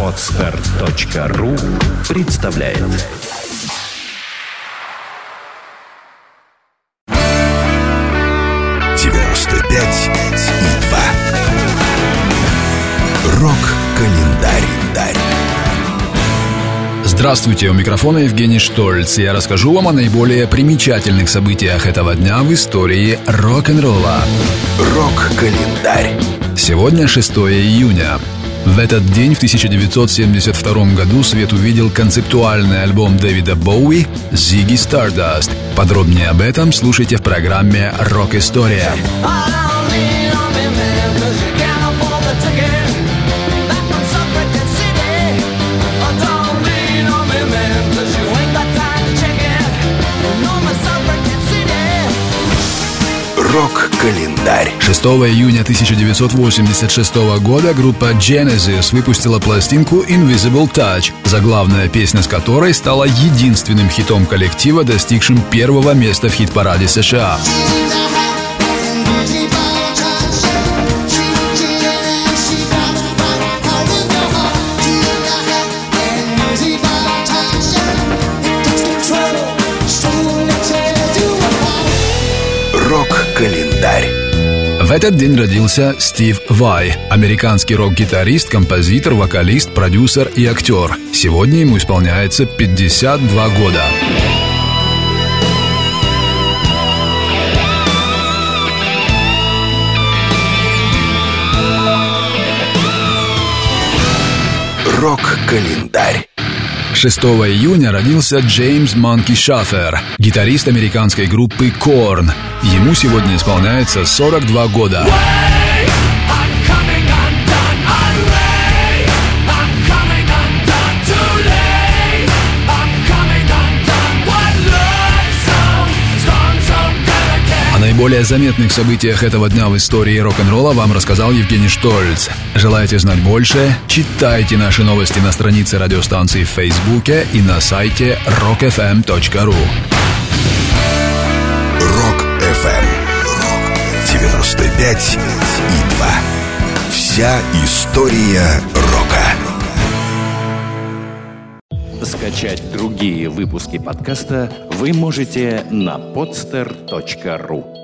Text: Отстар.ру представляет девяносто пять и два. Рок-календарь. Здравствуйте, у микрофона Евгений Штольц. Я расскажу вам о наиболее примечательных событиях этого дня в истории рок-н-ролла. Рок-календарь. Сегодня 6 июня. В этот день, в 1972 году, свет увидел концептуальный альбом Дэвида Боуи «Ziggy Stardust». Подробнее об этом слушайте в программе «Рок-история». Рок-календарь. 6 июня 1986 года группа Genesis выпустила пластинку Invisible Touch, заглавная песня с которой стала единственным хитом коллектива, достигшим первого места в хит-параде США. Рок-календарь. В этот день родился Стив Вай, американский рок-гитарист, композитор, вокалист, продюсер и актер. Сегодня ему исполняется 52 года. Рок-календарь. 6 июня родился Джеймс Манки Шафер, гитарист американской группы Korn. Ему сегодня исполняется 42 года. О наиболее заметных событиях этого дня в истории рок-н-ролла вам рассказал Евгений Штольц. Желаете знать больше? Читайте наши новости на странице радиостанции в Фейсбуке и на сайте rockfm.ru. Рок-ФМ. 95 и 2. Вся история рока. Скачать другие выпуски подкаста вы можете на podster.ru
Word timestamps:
Отстар.ру 0.00 1.56
представляет 2.08 2.78
девяносто 8.96 9.56
пять 9.68 10.10
и 10.60 10.86
два. 10.86 11.04
Рок-календарь. 13.40 15.23
Здравствуйте, 17.16 17.68
у 17.68 17.72
микрофона 17.72 18.18
Евгений 18.18 18.58
Штольц. 18.58 19.18
Я 19.18 19.32
расскажу 19.32 19.72
вам 19.72 19.86
о 19.86 19.92
наиболее 19.92 20.48
примечательных 20.48 21.28
событиях 21.28 21.86
этого 21.86 22.16
дня 22.16 22.42
в 22.42 22.52
истории 22.52 23.20
рок-н-ролла. 23.26 24.18
Рок-календарь. 24.96 26.10
Сегодня 26.56 27.06
6 27.06 27.30
июня. 27.30 28.18
В 28.66 28.80
этот 28.80 29.06
день, 29.12 29.34
в 29.34 29.36
1972 29.36 30.94
году, 30.96 31.22
свет 31.22 31.52
увидел 31.52 31.88
концептуальный 31.88 32.82
альбом 32.82 33.16
Дэвида 33.16 33.54
Боуи 33.54 34.06
«Ziggy 34.32 34.74
Stardust». 34.74 35.52
Подробнее 35.76 36.30
об 36.30 36.40
этом 36.40 36.72
слушайте 36.72 37.16
в 37.16 37.22
программе 37.22 37.94
«Рок-история». 37.96 38.92
Рок-календарь. 53.54 54.72
6 54.80 55.04
июня 55.04 55.60
1986 55.60 57.14
года 57.40 57.72
группа 57.72 58.06
Genesis 58.14 58.92
выпустила 58.92 59.38
пластинку 59.38 60.02
Invisible 60.02 60.68
Touch, 60.68 61.12
заглавная 61.24 61.88
песня 61.88 62.20
с 62.20 62.26
которой 62.26 62.74
стала 62.74 63.04
единственным 63.04 63.88
хитом 63.88 64.26
коллектива, 64.26 64.82
достигшим 64.82 65.40
первого 65.52 65.92
места 65.92 66.28
в 66.28 66.32
хит-параде 66.32 66.88
США. 66.88 67.38
Рок-календарь. 83.24 84.10
В 84.82 84.90
этот 84.90 85.16
день 85.16 85.36
родился 85.36 85.94
Стив 85.98 86.40
Вай, 86.50 86.94
американский 87.10 87.74
рок-гитарист, 87.74 88.50
композитор, 88.50 89.14
вокалист, 89.14 89.72
продюсер 89.72 90.28
и 90.28 90.44
актер. 90.46 90.96
Сегодня 91.12 91.60
ему 91.60 91.78
исполняется 91.78 92.44
52 92.44 93.48
года. 93.48 93.82
Рок-календарь. 105.00 106.33
6 106.94 107.18
июня 107.18 107.92
родился 107.92 108.38
Джеймс 108.38 108.94
Манки 108.94 109.34
Шафер, 109.34 110.00
гитарист 110.18 110.68
американской 110.68 111.26
группы 111.26 111.68
Korn. 111.68 112.30
Ему 112.62 112.94
сегодня 112.94 113.36
исполняется 113.36 114.04
42 114.04 114.66
года. 114.68 115.06
О 115.06 115.63
наиболее 127.94 128.24
заметных 128.24 128.72
событиях 128.72 129.22
этого 129.22 129.48
дня 129.48 129.68
в 129.68 129.76
истории 129.76 130.18
рок-н-ролла 130.18 130.72
вам 130.72 130.92
рассказал 130.92 131.30
Евгений 131.30 131.68
Штольц. 131.68 132.28
Желаете 132.56 132.98
знать 132.98 133.20
больше? 133.20 133.72
Читайте 133.86 134.56
наши 134.56 134.82
новости 134.82 135.20
на 135.20 135.30
странице 135.30 135.78
радиостанции 135.78 136.42
в 136.42 136.48
Фейсбуке 136.48 137.24
и 137.32 137.40
на 137.40 137.60
сайте 137.60 138.18
rockfm.ru. 138.26 139.54
Рок-ФМ. 141.80 142.84
95 144.12 145.18
и 145.70 145.96
2. 145.96 146.06
Вся 146.90 147.40
история 147.62 148.60
рока. 148.74 149.22
Скачать 152.04 152.60
другие 152.72 153.28
выпуски 153.28 153.78
подкаста 153.78 154.52
вы 154.72 154.92
можете 154.92 155.62
на 155.70 155.96
podster.ru 155.96 157.83